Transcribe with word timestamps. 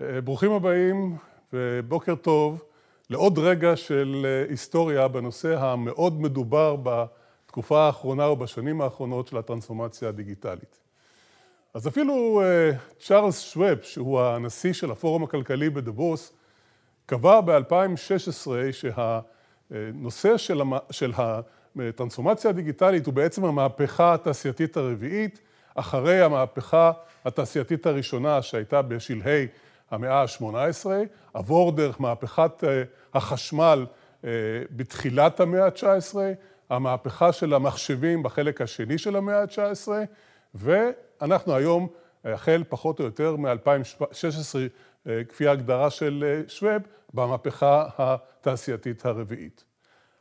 ברוכים 0.00 0.52
הבאים 0.52 1.16
ובוקר 1.52 2.14
טוב 2.14 2.64
לעוד 3.10 3.38
רגע 3.38 3.76
של 3.76 4.26
היסטוריה 4.48 5.08
בנושא 5.08 5.58
המאוד 5.58 6.20
מדובר 6.20 6.76
בתקופה 6.82 7.86
האחרונה 7.86 8.28
ובשנים 8.28 8.80
האחרונות 8.80 9.26
של 9.26 9.36
הטרנספורמציה 9.36 10.08
הדיגיטלית. 10.08 10.78
אז 11.74 11.88
אפילו 11.88 12.42
צ'ארלס 12.98 13.40
שווב, 13.40 13.82
שהוא 13.82 14.20
הנשיא 14.20 14.72
של 14.72 14.90
הפורום 14.90 15.24
הכלכלי 15.24 15.70
בדבוס, 15.70 16.32
קבע 17.06 17.40
ב-2016 17.40 18.50
שהנושא 18.72 20.36
של 20.90 21.12
הטרנספורמציה 21.16 22.50
הדיגיטלית 22.50 23.06
הוא 23.06 23.14
בעצם 23.14 23.44
המהפכה 23.44 24.14
התעשייתית 24.14 24.76
הרביעית, 24.76 25.40
אחרי 25.74 26.20
המהפכה 26.20 26.92
התעשייתית 27.24 27.86
הראשונה 27.86 28.42
שהייתה 28.42 28.82
בשלהי 28.82 29.46
המאה 29.92 30.22
ה-18, 30.22 30.86
עבור 31.34 31.72
דרך 31.72 32.00
מהפכת 32.00 32.64
החשמל 33.14 33.86
בתחילת 34.70 35.40
המאה 35.40 35.64
ה-19, 35.64 36.16
המהפכה 36.70 37.32
של 37.32 37.54
המחשבים 37.54 38.22
בחלק 38.22 38.60
השני 38.60 38.98
של 38.98 39.16
המאה 39.16 39.40
ה-19, 39.42 39.88
ואנחנו 40.54 41.54
היום, 41.54 41.88
החל 42.24 42.64
פחות 42.68 43.00
או 43.00 43.04
יותר 43.04 43.36
מ-2016, 43.36 44.58
כפי 45.28 45.46
ההגדרה 45.46 45.90
של 45.90 46.42
שווב, 46.48 46.82
במהפכה 47.14 47.86
התעשייתית 47.98 49.06
הרביעית. 49.06 49.64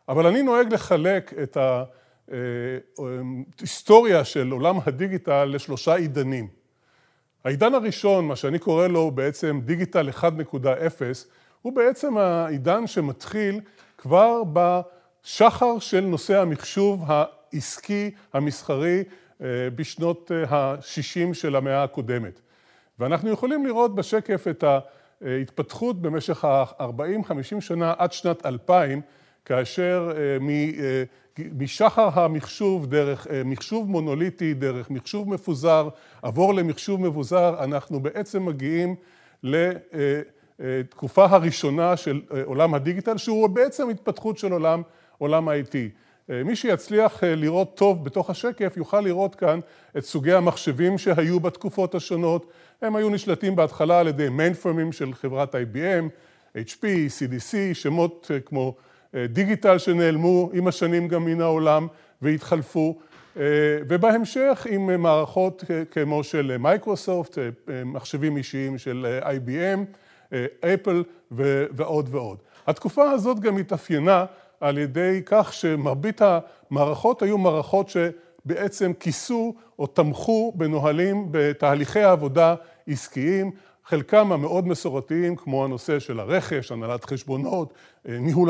אבל 0.09 0.27
אני 0.27 0.44
נוהג 0.44 0.73
לחלק 0.73 1.33
את 1.44 1.58
ההיסטוריה 3.59 4.25
של 4.25 4.52
עולם 4.52 4.75
הדיגיטל 4.85 5.45
לשלושה 5.45 5.95
עידנים. 5.95 6.60
העידן 7.44 7.73
הראשון, 7.73 8.27
מה 8.27 8.36
שאני 8.36 8.59
קורא 8.59 8.88
לו 8.88 9.12
בעצם 9.12 9.62
דיגיטל 9.63 10.09
1.0, 10.09 10.23
הוא 11.62 11.73
בעצם 11.73 12.17
העידן 12.17 12.88
שמתחיל 12.88 13.59
כבר 13.98 14.42
בשחר 14.53 15.80
של 15.80 16.02
נושא 16.02 16.42
המחשוב 16.42 17.03
העסקי, 17.08 18.11
המסחרי, 18.33 19.03
בשנות 19.75 20.31
ה-60 20.50 21.33
של 21.33 21.56
המאה 21.56 21.83
הקודמת. 21.83 22.42
ואנחנו 23.00 23.30
יכולים 23.30 23.66
לראות 23.66 23.95
בשקף 23.95 24.48
את 24.50 24.64
ההתפתחות 25.22 26.02
במשך 26.02 26.45
ה-40-50 26.45 27.61
שנה 27.61 27.94
עד 27.98 28.14
שנת 28.14 28.45
2000, 28.45 29.02
כאשר 29.45 30.11
משחר 31.58 32.09
המחשוב, 32.20 32.88
דרך 32.88 33.28
מחשוב 33.45 33.89
מונוליטי, 33.89 34.53
דרך 34.53 34.89
מחשוב 34.89 35.30
מפוזר, 35.30 35.89
עבור 36.22 36.53
למחשוב 36.53 37.02
מבוזר, 37.02 37.64
אנחנו 37.64 38.00
בעצם 38.00 38.45
מגיעים 38.45 38.95
לתקופה 39.44 41.25
הראשונה 41.25 41.98
של 41.98 42.22
עולם 42.45 42.73
הדיגיטל, 42.73 43.17
שהוא 43.17 43.48
בעצם 43.48 43.89
התפתחות 43.89 44.38
של 44.38 44.52
עולם 45.17 45.48
ה-IT. 45.50 45.76
מי 46.45 46.55
שיצליח 46.55 47.23
לראות 47.23 47.78
טוב 47.78 48.05
בתוך 48.05 48.30
השקף, 48.30 48.73
יוכל 48.78 49.02
לראות 49.02 49.36
כאן 49.36 49.59
את 49.98 50.05
סוגי 50.05 50.33
המחשבים 50.33 50.98
שהיו 50.98 51.39
בתקופות 51.39 51.95
השונות. 51.95 52.52
הם 52.81 52.95
היו 52.95 53.09
נשלטים 53.09 53.55
בהתחלה 53.55 54.00
על 54.00 54.08
ידי 54.08 54.30
מיינפרמים 54.30 54.92
של 54.92 55.14
חברת 55.14 55.55
IBM, 55.55 56.09
HP, 56.58 56.83
CDC, 56.83 57.55
שמות 57.73 58.31
כמו 58.45 58.76
דיגיטל 59.16 59.78
שנעלמו 59.78 60.50
עם 60.54 60.67
השנים 60.67 61.08
גם 61.08 61.26
מן 61.26 61.42
העולם 61.42 61.88
והתחלפו, 62.22 63.00
ובהמשך 63.90 64.67
עם 64.70 65.02
מערכות 65.02 65.64
כמו 65.92 66.23
של 66.23 66.58
מייקרוסופט, 66.59 67.38
מחשבים 67.86 68.38
אישיים 68.38 68.78
של 68.78 69.20
IBM, 69.22 69.80
אפל 70.66 71.04
ועוד 71.72 72.09
ועוד. 72.12 72.38
התקופה 72.67 73.12
הזאת 73.12 73.39
גם 73.39 73.58
התאפיינה 73.58 74.26
על 74.59 74.78
ידי 74.78 75.22
כך 75.26 75.54
שמרבית 75.54 76.22
המערכות 76.22 77.21
היו 77.21 77.38
מערכות 77.38 77.89
שבעצם 77.89 78.92
כיסו 79.00 79.54
או 79.80 79.88
תמכו 79.88 80.54
בנהלים 80.55 81.27
בתהליכי 81.32 82.00
העבודה 82.00 82.55
עסקיים, 82.88 83.52
חלקם 83.91 84.31
המאוד 84.31 84.67
מסורתיים, 84.67 85.35
כמו 85.35 85.65
הנושא 85.65 85.99
של 85.99 86.19
הרכש, 86.19 86.71
הנהלת 86.71 87.05
חשבונות, 87.05 87.73
ניהול 88.05 88.49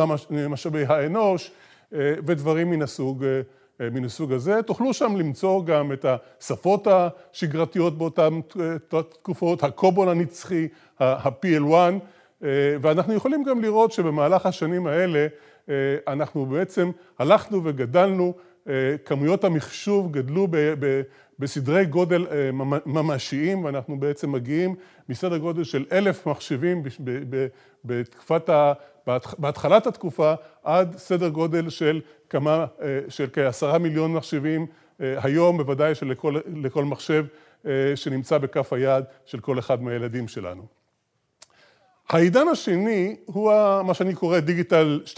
משאבי 0.49 0.83
האנוש 0.87 1.51
ודברים 1.91 2.69
מן 3.79 4.05
הסוג 4.05 4.33
הזה. 4.33 4.61
תוכלו 4.61 4.93
שם 4.93 5.15
למצוא 5.15 5.65
גם 5.65 5.91
את 5.91 6.05
השפות 6.05 6.87
השגרתיות 6.87 7.97
באותן 7.97 8.39
תקופות, 8.87 9.63
הקובול 9.63 10.09
הנצחי, 10.09 10.67
ה-PL1, 10.99 12.43
ואנחנו 12.81 13.13
יכולים 13.13 13.43
גם 13.43 13.61
לראות 13.61 13.91
שבמהלך 13.91 14.45
השנים 14.45 14.87
האלה 14.87 15.27
אנחנו 16.07 16.45
בעצם 16.45 16.91
הלכנו 17.19 17.61
וגדלנו, 17.63 18.33
כמויות 19.05 19.43
המחשוב 19.43 20.11
גדלו 20.11 20.47
בסדרי 21.41 21.85
גודל 21.85 22.27
ממשיים, 22.85 23.63
ואנחנו 23.63 23.99
בעצם 23.99 24.31
מגיעים 24.31 24.75
מסדר 25.09 25.37
גודל 25.37 25.63
של 25.63 25.85
אלף 25.91 26.27
מחשבים 26.27 26.83
בתקופת, 27.85 28.49
בהתחלת 29.37 29.87
התקופה, 29.87 30.33
עד 30.63 30.97
סדר 30.97 31.29
גודל 31.29 31.69
של 31.69 32.01
כמה, 32.29 32.65
של 33.09 33.27
כעשרה 33.33 33.77
מיליון 33.77 34.13
מחשבים 34.13 34.65
היום, 34.99 35.57
בוודאי 35.57 35.95
שלכל 35.95 36.85
מחשב 36.85 37.25
שנמצא 37.95 38.37
בכף 38.37 38.73
היד 38.73 39.03
של 39.25 39.39
כל 39.39 39.59
אחד 39.59 39.81
מהילדים 39.81 40.27
שלנו. 40.27 40.65
העידן 42.09 42.47
השני 42.47 43.15
הוא 43.25 43.51
מה 43.83 43.93
שאני 43.93 44.15
קורא 44.15 44.39
דיגיטל 44.39 45.01
2.0, 45.05 45.17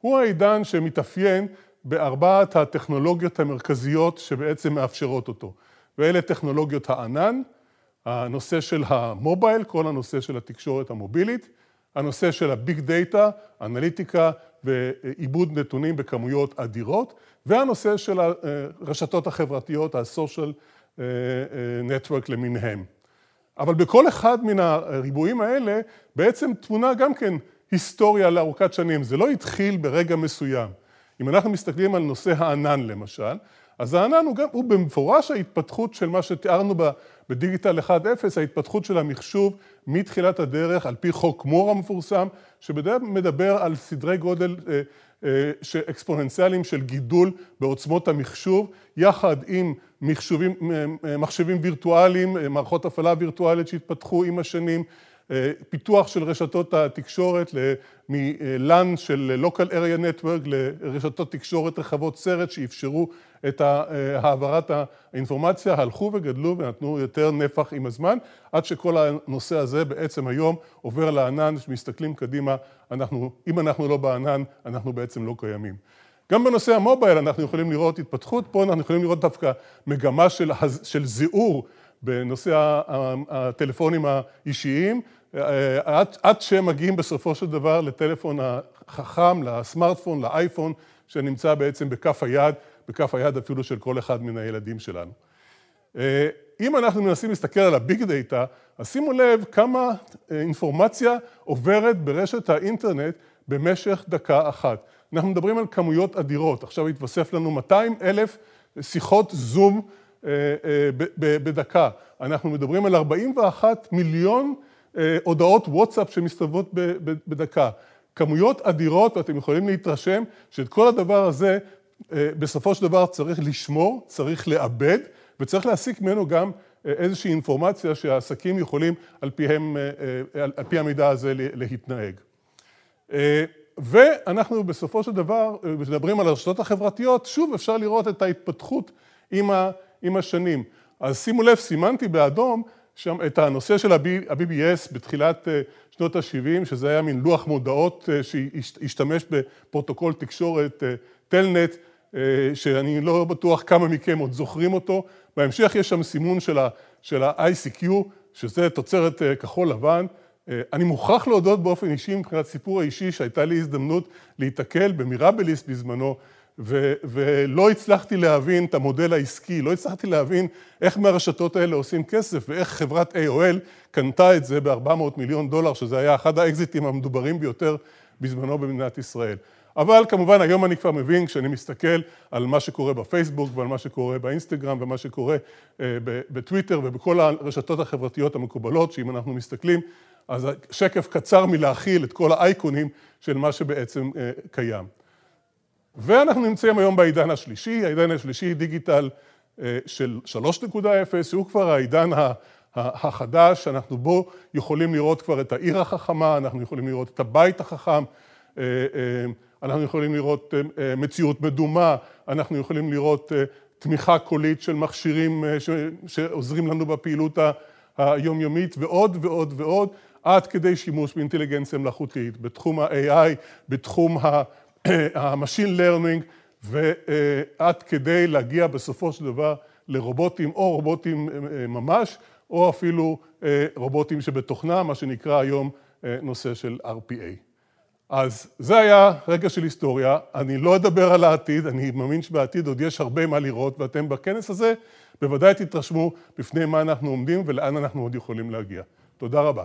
הוא 0.00 0.18
העידן 0.18 0.64
שמתאפיין 0.64 1.46
בארבעת 1.84 2.56
הטכנולוגיות 2.56 3.40
המרכזיות 3.40 4.18
שבעצם 4.18 4.72
מאפשרות 4.72 5.28
אותו, 5.28 5.54
ואלה 5.98 6.22
טכנולוגיות 6.22 6.90
הענן, 6.90 7.42
הנושא 8.04 8.60
של 8.60 8.82
המובייל, 8.86 9.64
כל 9.64 9.86
הנושא 9.86 10.20
של 10.20 10.36
התקשורת 10.36 10.90
המובילית, 10.90 11.48
הנושא 11.94 12.30
של 12.30 12.50
הביג 12.50 12.80
דאטה, 12.80 13.30
אנליטיקה 13.60 14.30
ועיבוד 14.64 15.58
נתונים 15.58 15.96
בכמויות 15.96 16.60
אדירות, 16.60 17.14
והנושא 17.46 17.96
של 17.96 18.20
הרשתות 18.20 19.26
החברתיות, 19.26 19.94
ה-social 19.94 20.52
network 21.88 22.24
למיניהם. 22.28 22.84
אבל 23.58 23.74
בכל 23.74 24.08
אחד 24.08 24.44
מן 24.44 24.60
הריבועים 24.60 25.40
האלה 25.40 25.80
בעצם 26.16 26.50
תמונה 26.60 26.94
גם 26.94 27.14
כן 27.14 27.34
היסטוריה 27.70 28.30
לארוכת 28.30 28.72
שנים, 28.72 29.02
זה 29.02 29.16
לא 29.16 29.30
התחיל 29.30 29.76
ברגע 29.76 30.16
מסוים. 30.16 30.68
אם 31.20 31.28
אנחנו 31.28 31.50
מסתכלים 31.50 31.94
על 31.94 32.02
נושא 32.02 32.34
הענן 32.36 32.80
למשל, 32.80 33.36
אז 33.78 33.94
הענן 33.94 34.24
הוא 34.26 34.36
גם, 34.36 34.48
הוא 34.52 34.64
במפורש 34.64 35.30
ההתפתחות 35.30 35.94
של 35.94 36.08
מה 36.08 36.22
שתיארנו 36.22 36.74
בדיגיטל 37.28 37.78
1.0, 37.78 37.82
ההתפתחות 38.36 38.84
של 38.84 38.98
המחשוב 38.98 39.56
מתחילת 39.86 40.40
הדרך 40.40 40.86
על 40.86 40.94
פי 40.94 41.12
חוק 41.12 41.44
מור 41.44 41.70
המפורסם, 41.70 42.28
שבדרך 42.60 43.02
מדבר 43.02 43.56
על 43.56 43.76
סדרי 43.76 44.16
גודל 44.16 44.56
אקספוננציאליים 45.90 46.64
של 46.64 46.80
גידול 46.80 47.32
בעוצמות 47.60 48.08
המחשוב, 48.08 48.70
יחד 48.96 49.36
עם 49.46 49.74
מחשבים 51.02 51.58
וירטואליים, 51.62 52.36
מערכות 52.50 52.84
הפעלה 52.84 53.14
וירטואלית 53.18 53.68
שהתפתחו 53.68 54.24
עם 54.24 54.38
השנים, 54.38 54.84
פיתוח 55.68 56.06
של 56.06 56.22
רשתות 56.22 56.74
התקשורת 56.74 57.54
מ-LAN 58.08 58.96
של 58.96 59.44
Local 59.46 59.70
Area 59.70 60.22
Network 60.22 60.48
לרשתות 60.48 61.32
תקשורת 61.32 61.78
רחבות 61.78 62.18
סרט 62.18 62.50
שאפשרו 62.50 63.08
את 63.48 63.60
העברת 63.60 64.70
האינפורמציה, 64.70 65.74
הלכו 65.74 66.10
וגדלו 66.14 66.58
ונתנו 66.58 66.98
יותר 66.98 67.30
נפח 67.30 67.72
עם 67.72 67.86
הזמן, 67.86 68.18
עד 68.52 68.64
שכל 68.64 68.96
הנושא 68.98 69.56
הזה 69.56 69.84
בעצם 69.84 70.26
היום 70.26 70.56
עובר 70.82 71.10
לענן, 71.10 71.58
שמסתכלים 71.58 72.14
קדימה, 72.14 72.56
אנחנו, 72.90 73.30
אם 73.46 73.58
אנחנו 73.58 73.88
לא 73.88 73.96
בענן, 73.96 74.42
אנחנו 74.66 74.92
בעצם 74.92 75.26
לא 75.26 75.34
קיימים. 75.38 75.74
גם 76.32 76.44
בנושא 76.44 76.74
המובייל 76.74 77.18
אנחנו 77.18 77.42
יכולים 77.42 77.70
לראות 77.72 77.98
התפתחות, 77.98 78.44
פה 78.50 78.62
אנחנו 78.62 78.80
יכולים 78.80 79.02
לראות 79.02 79.20
דווקא 79.20 79.52
מגמה 79.86 80.30
של 80.82 81.04
זיעור 81.04 81.66
בנושא 82.02 82.80
הטלפונים 83.28 84.04
האישיים, 84.06 85.00
עד 86.22 86.40
שהם 86.40 86.66
מגיעים 86.66 86.96
בסופו 86.96 87.34
של 87.34 87.46
דבר 87.46 87.80
לטלפון 87.80 88.38
החכם, 88.88 89.42
לסמארטפון, 89.42 90.22
לאייפון, 90.22 90.72
שנמצא 91.06 91.54
בעצם 91.54 91.88
בכף 91.88 92.22
היד, 92.22 92.54
בכף 92.88 93.14
היד 93.14 93.36
אפילו 93.36 93.64
של 93.64 93.76
כל 93.76 93.98
אחד 93.98 94.22
מן 94.22 94.36
הילדים 94.36 94.78
שלנו. 94.78 95.10
אם 96.60 96.76
אנחנו 96.76 97.02
מנסים 97.02 97.30
להסתכל 97.30 97.60
על 97.60 97.74
הביג 97.74 98.04
דאטה, 98.04 98.44
אז 98.78 98.88
שימו 98.88 99.12
לב 99.12 99.44
כמה 99.52 99.90
אינפורמציה 100.30 101.12
עוברת 101.44 102.04
ברשת 102.04 102.50
האינטרנט 102.50 103.14
במשך 103.48 104.04
דקה 104.08 104.48
אחת. 104.48 104.84
אנחנו 105.12 105.28
מדברים 105.28 105.58
על 105.58 105.64
כמויות 105.70 106.16
אדירות, 106.16 106.62
עכשיו 106.62 106.88
התווסף 106.88 107.32
לנו 107.32 107.50
200 107.50 107.94
אלף 108.02 108.38
שיחות 108.80 109.30
זום 109.34 109.88
בדקה. 111.18 111.90
אנחנו 112.20 112.50
מדברים 112.50 112.86
על 112.86 112.94
41 112.94 113.88
מיליון 113.92 114.54
הודעות 115.24 115.68
וואטסאפ 115.68 116.10
שמסתובבות 116.12 116.70
בדקה. 117.28 117.70
כמויות 118.16 118.60
אדירות, 118.60 119.16
ואתם 119.16 119.36
יכולים 119.36 119.68
להתרשם 119.68 120.22
שאת 120.50 120.68
כל 120.68 120.88
הדבר 120.88 121.24
הזה 121.24 121.58
בסופו 122.12 122.74
של 122.74 122.82
דבר 122.82 123.06
צריך 123.06 123.38
לשמור, 123.42 124.04
צריך 124.06 124.48
לעבד, 124.48 124.98
וצריך 125.40 125.66
להסיק 125.66 126.00
ממנו 126.00 126.26
גם 126.26 126.50
איזושהי 126.84 127.30
אינפורמציה 127.30 127.94
שהעסקים 127.94 128.58
יכולים 128.58 128.94
על 129.20 129.30
פיהם, 129.30 129.76
על 130.56 130.64
פי 130.68 130.78
המידע 130.78 131.08
הזה 131.08 131.32
להתנהג. 131.36 132.14
ואנחנו 133.78 134.64
בסופו 134.64 135.02
של 135.02 135.12
דבר, 135.12 135.56
מדברים 135.62 136.20
על 136.20 136.28
הרשתות 136.28 136.60
החברתיות, 136.60 137.26
שוב 137.26 137.54
אפשר 137.54 137.76
לראות 137.76 138.08
את 138.08 138.22
ההתפתחות 138.22 138.92
עם 140.02 140.16
השנים. 140.16 140.64
אז 141.00 141.18
שימו 141.18 141.42
לב, 141.42 141.54
סימנתי 141.56 142.08
באדום 142.08 142.62
שם 143.02 143.16
את 143.26 143.38
הנושא 143.38 143.78
של 143.78 143.92
ה-BBS 143.92 144.92
בתחילת 144.92 145.48
שנות 145.90 146.16
ה-70, 146.16 146.64
שזה 146.64 146.88
היה 146.88 147.02
מין 147.02 147.20
לוח 147.20 147.46
מודעות 147.46 148.08
שהשתמש 148.22 149.24
בפרוטוקול 149.30 150.12
תקשורת 150.12 150.82
טלנט, 151.28 151.74
שאני 152.54 153.00
לא 153.00 153.24
בטוח 153.24 153.62
כמה 153.66 153.88
מכם 153.88 154.18
עוד 154.18 154.32
זוכרים 154.32 154.72
אותו. 154.72 155.04
בהמשך 155.36 155.72
יש 155.74 155.88
שם 155.88 156.02
סימון 156.02 156.38
של 157.02 157.22
ה-ICQ, 157.22 157.86
שזה 158.34 158.70
תוצרת 158.70 159.22
כחול 159.40 159.68
לבן. 159.68 160.06
אני 160.48 160.84
מוכרח 160.84 161.28
להודות 161.28 161.62
באופן 161.62 161.90
אישי, 161.90 162.14
מבחינת 162.14 162.46
סיפור 162.46 162.80
האישי, 162.80 163.12
שהייתה 163.12 163.44
לי 163.44 163.58
הזדמנות 163.58 164.08
להיתקל 164.38 164.92
במיראבליסט 164.92 165.68
בזמנו, 165.68 166.16
ולא 166.58 167.70
הצלחתי 167.70 168.16
להבין 168.16 168.64
את 168.64 168.74
המודל 168.74 169.12
העסקי, 169.12 169.62
לא 169.62 169.72
הצלחתי 169.72 170.06
להבין 170.06 170.46
איך 170.82 170.98
מהרשתות 170.98 171.56
האלה 171.56 171.76
עושים 171.76 172.04
כסף, 172.04 172.44
ואיך 172.48 172.68
חברת 172.68 173.16
AOL 173.16 173.58
קנתה 173.90 174.36
את 174.36 174.44
זה 174.44 174.60
ב-400 174.60 174.90
מיליון 175.16 175.50
דולר, 175.50 175.74
שזה 175.74 175.98
היה 175.98 176.14
אחד 176.14 176.38
האקזיטים 176.38 176.86
המדוברים 176.86 177.40
ביותר 177.40 177.76
בזמנו 178.20 178.58
במדינת 178.58 178.98
ישראל. 178.98 179.36
אבל 179.76 180.04
כמובן 180.08 180.40
היום 180.40 180.64
אני 180.64 180.76
כבר 180.76 180.90
מבין, 180.90 181.26
כשאני 181.26 181.48
מסתכל 181.48 182.00
על 182.30 182.46
מה 182.46 182.60
שקורה 182.60 182.94
בפייסבוק 182.94 183.50
ועל 183.54 183.66
מה 183.66 183.78
שקורה 183.78 184.18
באינסטגרם 184.18 184.78
ומה 184.80 184.98
שקורה 184.98 185.36
בטוויטר 186.30 186.80
ובכל 186.84 187.20
הרשתות 187.20 187.80
החברתיות 187.80 188.34
המקובלות, 188.34 188.92
שאם 188.92 189.10
אנחנו 189.10 189.34
מסתכלים, 189.34 189.80
אז 190.28 190.48
שקף 190.70 191.08
קצר 191.10 191.46
מלהכיל 191.46 192.04
את 192.04 192.12
כל 192.12 192.32
האייקונים 192.32 192.88
של 193.20 193.36
מה 193.36 193.52
שבעצם 193.52 194.10
קיים. 194.50 194.99
ואנחנו 195.96 196.46
נמצאים 196.46 196.78
היום 196.78 196.96
בעידן 196.96 197.30
השלישי, 197.30 197.84
העידן 197.84 198.10
השלישי 198.10 198.54
דיגיטל 198.54 199.10
של 199.86 200.20
3.0, 200.26 201.22
שהוא 201.22 201.46
כבר 201.46 201.70
העידן 201.70 202.10
החדש, 202.74 203.68
אנחנו 203.68 203.98
בו 203.98 204.26
יכולים 204.54 204.94
לראות 204.94 205.22
כבר 205.22 205.40
את 205.40 205.52
העיר 205.52 205.80
החכמה, 205.80 206.36
אנחנו 206.36 206.62
יכולים 206.62 206.88
לראות 206.88 207.10
את 207.14 207.20
הבית 207.20 207.60
החכם, 207.60 208.04
אנחנו 209.62 209.82
יכולים 209.82 210.14
לראות 210.14 210.54
מציאות 210.96 211.40
מדומה, 211.40 211.96
אנחנו 212.28 212.58
יכולים 212.58 212.92
לראות 212.92 213.32
תמיכה 213.78 214.18
קולית 214.18 214.62
של 214.62 214.74
מכשירים 214.74 215.44
שעוזרים 216.06 216.66
לנו 216.66 216.86
בפעילות 216.86 217.38
היומיומית 217.98 218.74
ועוד 218.78 219.24
ועוד 219.24 219.54
ועוד, 219.56 219.88
עד 220.22 220.46
כדי 220.46 220.76
שימוש 220.76 221.14
באינטליגנציה 221.14 221.78
מלאכותית, 221.78 222.40
בתחום 222.40 222.80
ה-AI, 222.80 223.34
בתחום 223.68 224.18
ה-Machine 225.14 225.78
Learning, 225.78 226.22
ועד 226.62 227.82
כדי 227.82 228.26
להגיע 228.26 228.66
בסופו 228.66 229.12
של 229.12 229.24
דבר 229.24 229.54
לרובוטים 229.88 230.50
או 230.54 230.70
רובוטים 230.72 231.28
ממש, 231.68 232.18
או 232.50 232.70
אפילו 232.70 233.18
רובוטים 233.76 234.20
שבתוכנם, 234.20 234.86
מה 234.86 234.94
שנקרא 234.94 235.40
היום 235.40 235.70
נושא 236.22 236.54
של 236.54 236.78
RPA. 236.84 237.36
אז 238.08 238.50
זה 238.58 238.78
היה 238.78 239.12
רגע 239.28 239.48
של 239.48 239.62
היסטוריה, 239.62 240.18
אני 240.34 240.58
לא 240.58 240.76
אדבר 240.76 241.12
על 241.12 241.24
העתיד, 241.24 241.66
אני 241.66 241.90
מאמין 241.90 242.22
שבעתיד 242.22 242.66
עוד 242.66 242.80
יש 242.80 243.00
הרבה 243.00 243.26
מה 243.26 243.38
לראות, 243.38 243.80
ואתם 243.80 244.08
בכנס 244.08 244.50
הזה 244.50 244.74
בוודאי 245.22 245.54
תתרשמו 245.54 246.12
בפני 246.38 246.64
מה 246.64 246.80
אנחנו 246.80 247.10
עומדים 247.10 247.42
ולאן 247.46 247.76
אנחנו 247.76 248.02
עוד 248.02 248.14
יכולים 248.14 248.50
להגיע. 248.50 248.82
תודה 249.16 249.40
רבה. 249.40 249.64